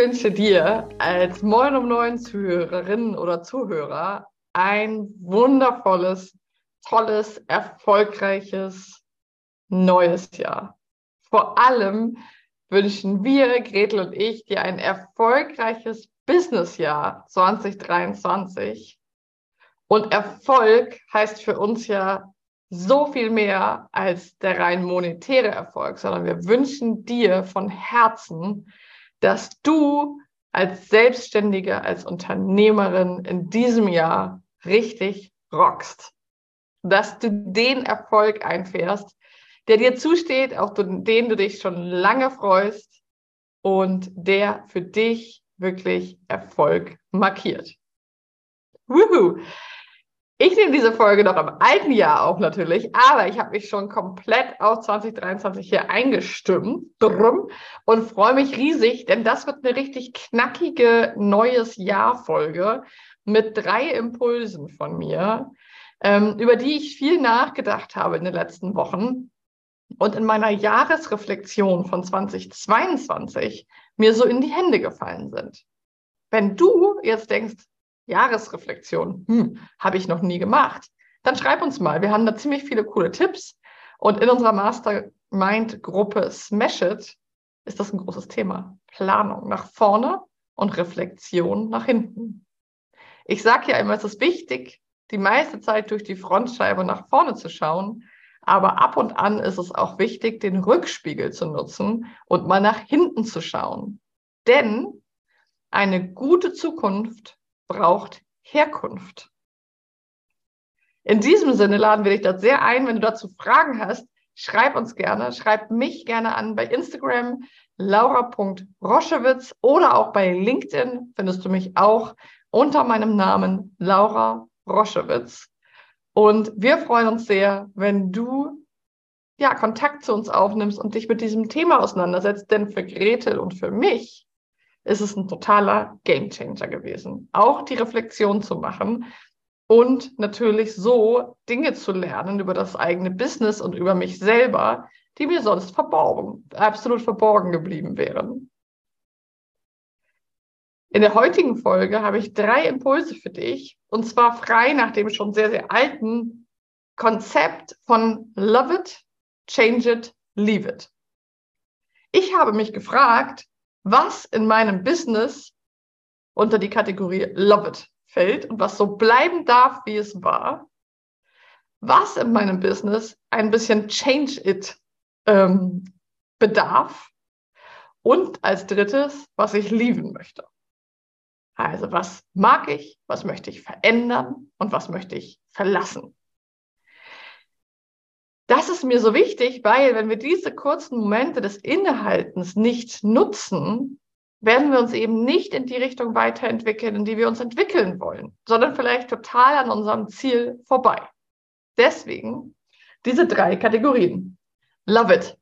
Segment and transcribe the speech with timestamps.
[0.00, 6.38] wünsche dir als Moin um Neun Zuhörerin oder Zuhörer ein wundervolles,
[6.88, 9.02] tolles, erfolgreiches
[9.68, 10.78] neues Jahr.
[11.28, 12.16] Vor allem
[12.70, 18.98] wünschen wir, Gretel und ich, dir ein erfolgreiches Businessjahr 2023.
[19.86, 22.32] Und Erfolg heißt für uns ja
[22.70, 28.72] so viel mehr als der rein monetäre Erfolg, sondern wir wünschen dir von Herzen,
[29.20, 30.20] dass du
[30.52, 36.12] als Selbstständige, als Unternehmerin in diesem Jahr richtig rockst.
[36.82, 39.16] Dass du den Erfolg einfährst,
[39.68, 43.02] der dir zusteht, auf den du dich schon lange freust
[43.62, 47.74] und der für dich wirklich Erfolg markiert.
[48.86, 49.40] Woohoo!
[50.42, 53.90] Ich nehme diese Folge noch im alten Jahr auf natürlich, aber ich habe mich schon
[53.90, 57.50] komplett auf 2023 hier eingestimmt drum,
[57.84, 62.84] und freue mich riesig, denn das wird eine richtig knackige neues Jahr Folge
[63.26, 65.50] mit drei Impulsen von mir,
[66.02, 69.30] ähm, über die ich viel nachgedacht habe in den letzten Wochen
[69.98, 73.66] und in meiner Jahresreflexion von 2022
[73.98, 75.66] mir so in die Hände gefallen sind.
[76.30, 77.66] Wenn du jetzt denkst,
[78.10, 80.88] Jahresreflexion, hm, habe ich noch nie gemacht,
[81.22, 82.02] dann schreib uns mal.
[82.02, 83.58] Wir haben da ziemlich viele coole Tipps.
[83.98, 87.16] Und in unserer Mastermind-Gruppe Smash It
[87.66, 88.78] ist das ein großes Thema.
[88.86, 90.20] Planung nach vorne
[90.54, 92.46] und Reflexion nach hinten.
[93.26, 97.34] Ich sage ja immer, es ist wichtig, die meiste Zeit durch die Frontscheibe nach vorne
[97.34, 98.04] zu schauen.
[98.42, 102.78] Aber ab und an ist es auch wichtig, den Rückspiegel zu nutzen und mal nach
[102.78, 104.00] hinten zu schauen.
[104.46, 105.02] Denn
[105.70, 107.38] eine gute Zukunft
[107.70, 109.30] braucht Herkunft.
[111.04, 112.86] In diesem Sinne laden wir dich dort sehr ein.
[112.86, 117.44] Wenn du dazu Fragen hast, schreib uns gerne, schreib mich gerne an bei Instagram
[117.76, 122.16] laura.roschewitz oder auch bei LinkedIn findest du mich auch
[122.50, 125.48] unter meinem Namen Laura Roschewitz.
[126.12, 128.66] Und wir freuen uns sehr, wenn du
[129.38, 133.54] ja Kontakt zu uns aufnimmst und dich mit diesem Thema auseinandersetzt, denn für Gretel und
[133.54, 134.26] für mich
[134.84, 137.28] ist es ein totaler Gamechanger gewesen.
[137.32, 139.06] Auch die Reflexion zu machen
[139.66, 144.88] und natürlich so Dinge zu lernen über das eigene Business und über mich selber,
[145.18, 148.50] die mir sonst verborgen, absolut verborgen geblieben wären.
[150.88, 155.08] In der heutigen Folge habe ich drei Impulse für dich und zwar frei nach dem
[155.08, 156.48] schon sehr, sehr alten
[156.96, 159.00] Konzept von Love it,
[159.46, 160.90] Change it, Leave it.
[162.12, 163.46] Ich habe mich gefragt,
[163.82, 165.52] was in meinem Business
[166.34, 170.68] unter die Kategorie Love It fällt und was so bleiben darf, wie es war.
[171.80, 174.76] Was in meinem Business ein bisschen Change It
[175.26, 175.84] ähm,
[176.38, 177.10] bedarf.
[178.02, 180.46] Und als drittes, was ich lieben möchte.
[181.54, 186.16] Also was mag ich, was möchte ich verändern und was möchte ich verlassen
[188.60, 193.98] das ist mir so wichtig, weil wenn wir diese kurzen Momente des Innehaltens nicht nutzen,
[194.42, 198.36] werden wir uns eben nicht in die Richtung weiterentwickeln, in die wir uns entwickeln wollen,
[198.46, 201.00] sondern vielleicht total an unserem Ziel vorbei.
[201.78, 202.54] Deswegen
[203.06, 204.36] diese drei Kategorien.
[204.84, 205.38] Love it.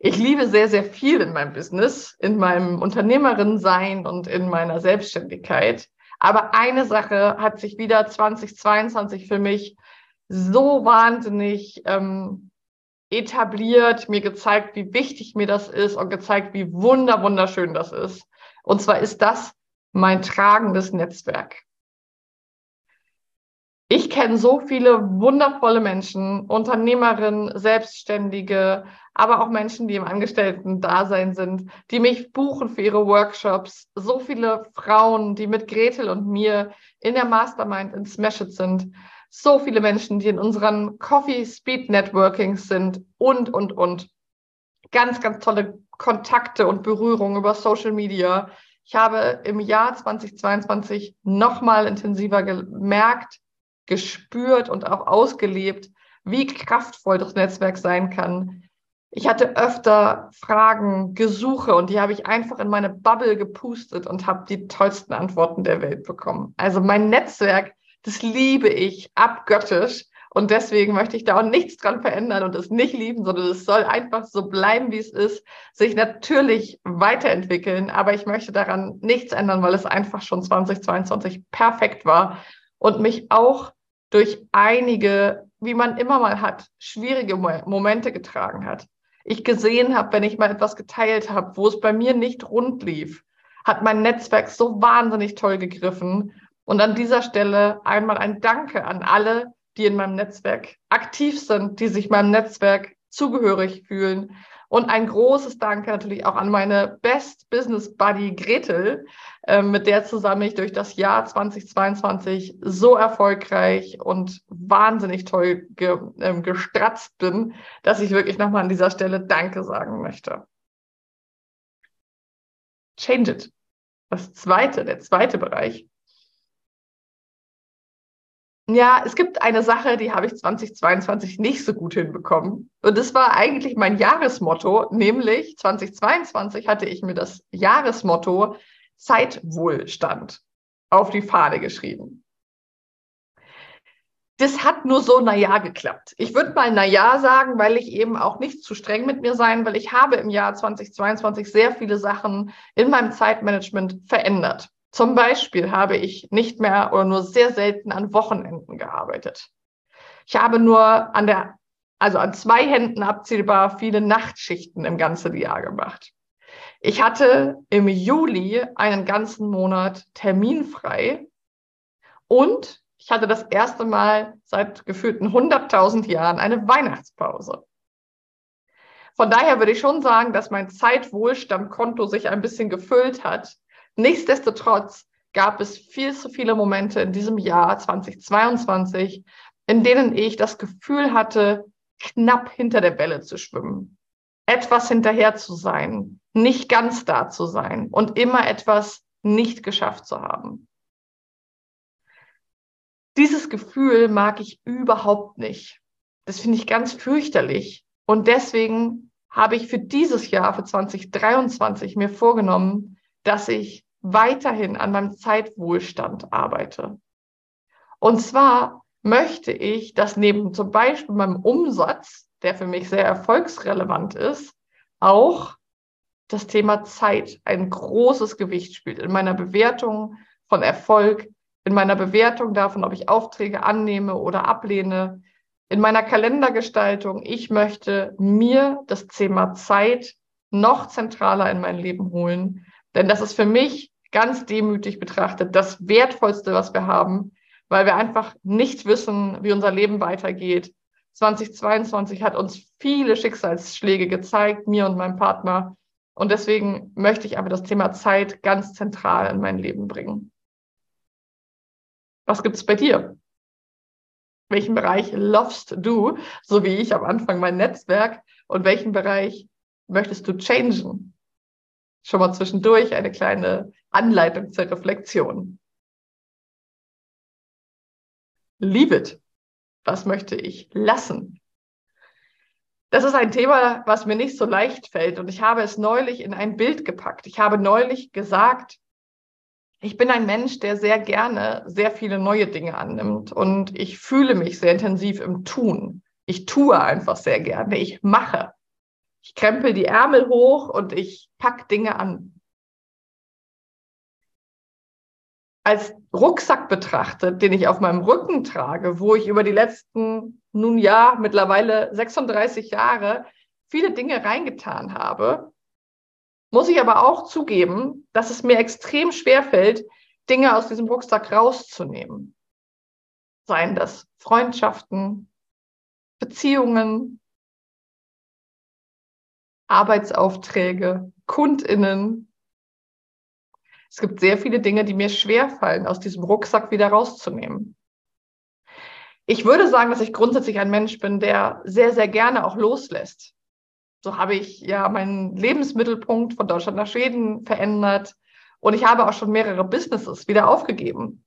[0.00, 5.88] Ich liebe sehr, sehr viel in meinem Business, in meinem Unternehmerin-Sein und in meiner Selbstständigkeit.
[6.18, 9.76] Aber eine Sache hat sich wieder 2022 für mich
[10.28, 12.50] so wahnsinnig ähm,
[13.10, 18.24] etabliert, mir gezeigt, wie wichtig mir das ist und gezeigt, wie wunder, wunderschön das ist.
[18.62, 19.52] Und zwar ist das
[19.92, 21.56] mein tragendes Netzwerk.
[23.88, 31.70] Ich kenne so viele wundervolle Menschen, Unternehmerinnen, Selbstständige, aber auch Menschen, die im Angestellten-Dasein sind,
[31.92, 33.88] die mich buchen für ihre Workshops.
[33.94, 38.92] So viele Frauen, die mit Gretel und mir in der Mastermind in Smash It sind
[39.30, 44.08] so viele Menschen, die in unseren Coffee Speed Networkings sind und, und, und.
[44.92, 48.50] Ganz, ganz tolle Kontakte und Berührungen über Social Media.
[48.84, 53.40] Ich habe im Jahr 2022 nochmal intensiver gemerkt,
[53.86, 55.90] gespürt und auch ausgelebt,
[56.24, 58.62] wie kraftvoll das Netzwerk sein kann.
[59.10, 64.26] Ich hatte öfter Fragen, Gesuche und die habe ich einfach in meine Bubble gepustet und
[64.26, 66.52] habe die tollsten Antworten der Welt bekommen.
[66.56, 67.72] Also mein Netzwerk
[68.06, 70.04] das liebe ich abgöttisch.
[70.30, 73.64] Und deswegen möchte ich da auch nichts dran verändern und es nicht lieben, sondern es
[73.64, 75.42] soll einfach so bleiben, wie es ist,
[75.72, 77.88] sich natürlich weiterentwickeln.
[77.88, 82.44] Aber ich möchte daran nichts ändern, weil es einfach schon 2022 perfekt war
[82.78, 83.72] und mich auch
[84.10, 88.86] durch einige, wie man immer mal hat, schwierige Momente getragen hat.
[89.24, 92.82] ich gesehen habe, wenn ich mal etwas geteilt habe, wo es bei mir nicht rund
[92.82, 93.24] lief,
[93.64, 96.32] hat mein Netzwerk so wahnsinnig toll gegriffen.
[96.66, 101.80] Und an dieser Stelle einmal ein Danke an alle, die in meinem Netzwerk aktiv sind,
[101.80, 104.36] die sich meinem Netzwerk zugehörig fühlen
[104.68, 109.06] und ein großes Danke natürlich auch an meine Best Business Buddy Gretel,
[109.46, 115.98] äh, mit der zusammen ich durch das Jahr 2022 so erfolgreich und wahnsinnig toll ge
[116.18, 117.54] äh, gestratzt bin,
[117.84, 120.46] dass ich wirklich nochmal an dieser Stelle Danke sagen möchte.
[122.98, 123.52] Change it.
[124.10, 125.86] Das zweite, der zweite Bereich
[128.68, 132.70] ja, es gibt eine Sache, die habe ich 2022 nicht so gut hinbekommen.
[132.82, 138.56] Und das war eigentlich mein Jahresmotto, nämlich 2022 hatte ich mir das Jahresmotto
[138.96, 140.40] Zeitwohlstand
[140.90, 142.24] auf die Fahne geschrieben.
[144.38, 146.14] Das hat nur so naja geklappt.
[146.18, 149.64] Ich würde mal naja sagen, weil ich eben auch nicht zu streng mit mir sein,
[149.64, 154.68] weil ich habe im Jahr 2022 sehr viele Sachen in meinem Zeitmanagement verändert.
[154.96, 159.50] Zum Beispiel habe ich nicht mehr oder nur sehr selten an Wochenenden gearbeitet.
[160.26, 160.80] Ich habe nur
[161.14, 161.58] an der,
[161.98, 166.12] also an zwei Händen abzählbar viele Nachtschichten im ganzen Jahr gemacht.
[166.80, 171.26] Ich hatte im Juli einen ganzen Monat terminfrei
[172.26, 177.66] und ich hatte das erste Mal seit gefühlten 100.000 Jahren eine Weihnachtspause.
[179.14, 183.58] Von daher würde ich schon sagen, dass mein Zeitwohlstandkonto sich ein bisschen gefüllt hat
[183.96, 189.24] Nichtsdestotrotz gab es viel zu viele Momente in diesem Jahr 2022,
[189.66, 191.64] in denen ich das Gefühl hatte,
[191.98, 193.96] knapp hinter der Welle zu schwimmen,
[194.46, 200.20] etwas hinterher zu sein, nicht ganz da zu sein und immer etwas nicht geschafft zu
[200.20, 200.68] haben.
[203.16, 205.80] Dieses Gefühl mag ich überhaupt nicht.
[206.26, 207.84] Das finde ich ganz fürchterlich.
[208.04, 214.92] Und deswegen habe ich für dieses Jahr, für 2023, mir vorgenommen, dass ich weiterhin an
[214.92, 216.98] meinem Zeitwohlstand arbeite.
[217.98, 224.14] Und zwar möchte ich, dass neben zum Beispiel meinem Umsatz, der für mich sehr erfolgsrelevant
[224.14, 224.54] ist,
[225.00, 225.56] auch
[226.28, 230.16] das Thema Zeit ein großes Gewicht spielt in meiner Bewertung
[230.48, 231.28] von Erfolg,
[231.64, 235.22] in meiner Bewertung davon, ob ich Aufträge annehme oder ablehne,
[235.68, 237.22] in meiner Kalendergestaltung.
[237.24, 240.14] Ich möchte mir das Thema Zeit
[240.50, 245.86] noch zentraler in mein Leben holen, denn das ist für mich ganz demütig betrachtet das
[245.86, 247.32] Wertvollste, was wir haben,
[247.68, 250.74] weil wir einfach nicht wissen, wie unser Leben weitergeht.
[251.14, 255.76] 2022 hat uns viele Schicksalsschläge gezeigt, mir und meinem Partner.
[256.14, 260.32] Und deswegen möchte ich einfach das Thema Zeit ganz zentral in mein Leben bringen.
[262.26, 263.16] Was gibt es bei dir?
[264.48, 268.22] Welchen Bereich lovest du, so wie ich am Anfang mein Netzwerk?
[268.46, 269.48] Und welchen Bereich
[269.88, 271.14] möchtest du changen?
[272.02, 275.58] Schon mal zwischendurch eine kleine Anleitung zur Reflexion.
[278.58, 279.20] Leave it.
[279.84, 281.40] Was möchte ich lassen?
[282.90, 285.18] Das ist ein Thema, was mir nicht so leicht fällt.
[285.18, 287.26] Und ich habe es neulich in ein Bild gepackt.
[287.26, 288.78] Ich habe neulich gesagt,
[289.80, 293.32] ich bin ein Mensch, der sehr gerne sehr viele neue Dinge annimmt.
[293.32, 296.02] Und ich fühle mich sehr intensiv im Tun.
[296.26, 297.76] Ich tue einfach sehr gerne.
[297.78, 298.52] Ich mache.
[299.22, 302.35] Ich krempel die Ärmel hoch und ich pack Dinge an.
[305.66, 310.78] Als Rucksack betrachtet, den ich auf meinem Rücken trage, wo ich über die letzten, nun
[310.78, 313.26] ja, mittlerweile 36 Jahre
[313.68, 315.52] viele Dinge reingetan habe,
[316.52, 319.84] muss ich aber auch zugeben, dass es mir extrem schwer fällt,
[320.30, 322.36] Dinge aus diesem Rucksack rauszunehmen.
[323.48, 325.28] Seien das Freundschaften,
[326.20, 327.18] Beziehungen,
[329.66, 332.32] Arbeitsaufträge, Kundinnen,
[333.90, 337.76] es gibt sehr viele Dinge, die mir schwerfallen, aus diesem Rucksack wieder rauszunehmen.
[339.26, 343.34] Ich würde sagen, dass ich grundsätzlich ein Mensch bin, der sehr, sehr gerne auch loslässt.
[344.04, 348.14] So habe ich ja meinen Lebensmittelpunkt von Deutschland nach Schweden verändert
[348.60, 351.24] und ich habe auch schon mehrere Businesses wieder aufgegeben.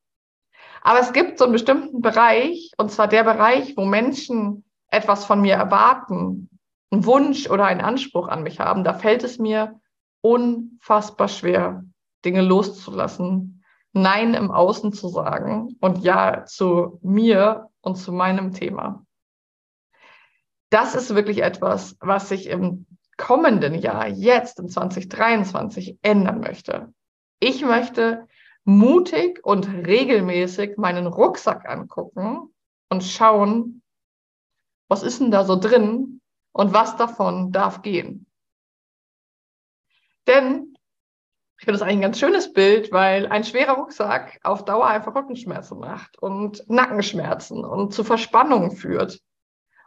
[0.81, 5.41] Aber es gibt so einen bestimmten Bereich, und zwar der Bereich, wo Menschen etwas von
[5.41, 6.49] mir erwarten,
[6.91, 8.83] einen Wunsch oder einen Anspruch an mich haben.
[8.83, 9.79] Da fällt es mir
[10.21, 11.83] unfassbar schwer,
[12.25, 19.05] Dinge loszulassen, Nein im Außen zu sagen und Ja zu mir und zu meinem Thema.
[20.69, 22.85] Das ist wirklich etwas, was sich im
[23.17, 26.93] kommenden Jahr, jetzt in 2023, ändern möchte.
[27.39, 28.27] Ich möchte
[28.63, 32.53] mutig und regelmäßig meinen Rucksack angucken
[32.89, 33.81] und schauen,
[34.87, 36.21] was ist denn da so drin
[36.51, 38.27] und was davon darf gehen.
[40.27, 40.68] Denn
[41.59, 45.13] ich finde das eigentlich ein ganz schönes Bild, weil ein schwerer Rucksack auf Dauer einfach
[45.13, 49.19] Rückenschmerzen macht und Nackenschmerzen und zu Verspannungen führt.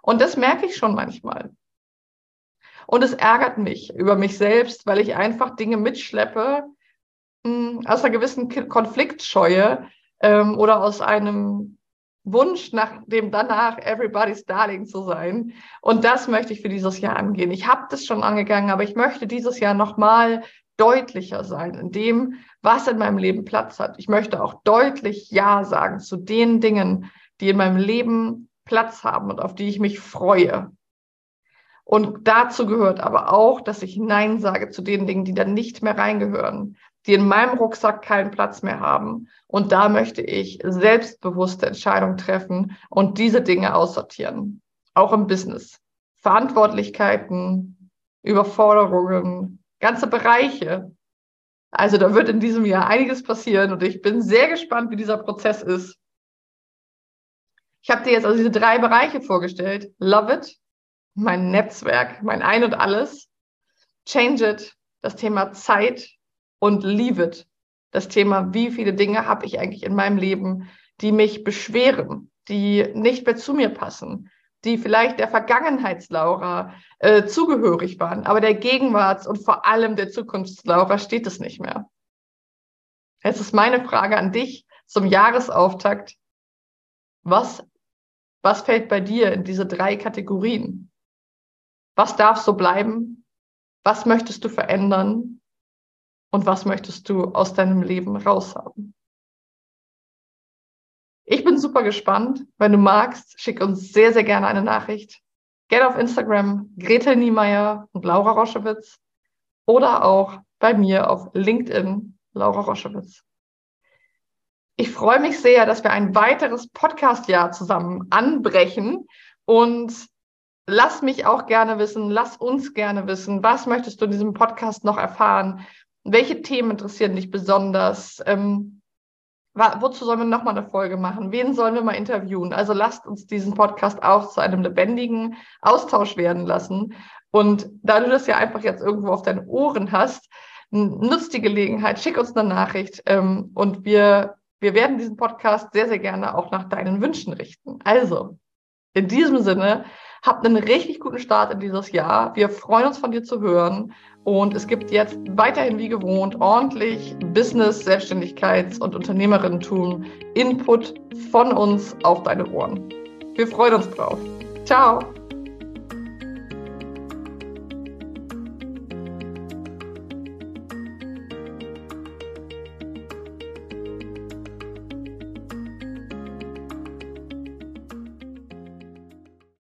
[0.03, 1.51] Und das merke ich schon manchmal.
[2.87, 6.65] Und es ärgert mich über mich selbst, weil ich einfach Dinge mitschleppe
[7.45, 9.89] mh, hm, aus einer gewissen Konfliktscheue
[10.21, 11.79] ähm, oder aus einem
[12.25, 15.55] Wunsch nach dem danach Everybody's Darling zu sein.
[15.81, 17.51] Und das möchte ich für dieses Jahr angehen.
[17.51, 20.43] Ich habe das schon angegangen, aber ich möchte dieses Jahr nochmal
[20.77, 23.97] deutlicher sein in dem, was in meinem Leben Platz hat.
[23.99, 27.11] Ich möchte auch deutlich Ja sagen zu den Dingen,
[27.41, 30.71] die in meinem Leben Platz haben und auf die ich mich freue.
[31.85, 35.83] Und dazu gehört aber auch, dass ich Nein sage zu den Dingen, die dann nicht
[35.83, 36.77] mehr reingehören,
[37.07, 39.29] die in meinem Rucksack keinen Platz mehr haben.
[39.47, 44.63] Und da möchte ich selbstbewusste Entscheidungen treffen und diese Dinge aussortieren.
[44.95, 45.81] Auch im Business.
[46.17, 47.91] Verantwortlichkeiten,
[48.23, 50.97] Überforderungen, ganze Bereiche.
[51.71, 55.19] Also da wird in diesem Jahr einiges passieren und ich bin sehr gespannt, wie dieser
[55.19, 55.99] Prozess ist.
[57.83, 59.93] Ich habe dir jetzt also diese drei Bereiche vorgestellt.
[59.99, 60.57] Love it,
[61.15, 63.29] mein Netzwerk, mein Ein und Alles.
[64.07, 66.09] Change it, das Thema Zeit
[66.61, 67.47] und leave it,
[67.91, 70.71] das Thema, wie viele Dinge habe ich eigentlich in meinem Leben,
[71.01, 74.31] die mich beschweren, die nicht mehr zu mir passen,
[74.65, 80.99] die vielleicht der Vergangenheitslaura äh, zugehörig waren, aber der Gegenwarts- und vor allem der Zukunftslaura
[80.99, 81.91] steht es nicht mehr.
[83.25, 86.17] Jetzt ist meine Frage an dich zum Jahresauftakt.
[87.25, 87.65] Was,
[88.43, 90.91] was fällt bei dir in diese drei Kategorien?
[91.95, 93.25] Was darf so bleiben?
[93.85, 95.41] Was möchtest du verändern?
[96.31, 98.95] Und was möchtest du aus deinem Leben raushaben?
[101.25, 102.45] Ich bin super gespannt.
[102.59, 105.21] Wenn du magst, schick uns sehr, sehr gerne eine Nachricht.
[105.69, 108.99] Gerne auf Instagram Gretel Niemeyer und Laura Roschewitz
[109.65, 113.23] oder auch bei mir auf LinkedIn Laura Roschewitz.
[114.77, 119.07] Ich freue mich sehr, dass wir ein weiteres Podcast-Jahr zusammen anbrechen
[119.45, 120.07] und
[120.67, 124.85] lass mich auch gerne wissen, lass uns gerne wissen, was möchtest du in diesem Podcast
[124.85, 125.67] noch erfahren?
[126.05, 128.21] Welche Themen interessieren dich besonders?
[128.27, 128.82] Ähm,
[129.55, 131.33] wozu sollen wir nochmal eine Folge machen?
[131.33, 132.53] Wen sollen wir mal interviewen?
[132.53, 136.95] Also lasst uns diesen Podcast auch zu einem lebendigen Austausch werden lassen.
[137.31, 140.29] Und da du das ja einfach jetzt irgendwo auf deinen Ohren hast,
[140.71, 145.89] nutzt die Gelegenheit, schick uns eine Nachricht ähm, und wir, wir werden diesen Podcast sehr,
[145.89, 147.79] sehr gerne auch nach deinen Wünschen richten.
[147.85, 148.39] Also,
[148.95, 149.85] in diesem Sinne,
[150.23, 152.35] Habt einen richtig guten Start in dieses Jahr.
[152.37, 153.93] Wir freuen uns von dir zu hören.
[154.23, 160.95] Und es gibt jetzt weiterhin wie gewohnt ordentlich Business, Selbstständigkeits- und Unternehmerinnentum Input
[161.33, 162.89] von uns auf deine Ohren.
[163.35, 164.19] Wir freuen uns drauf.
[164.65, 165.01] Ciao.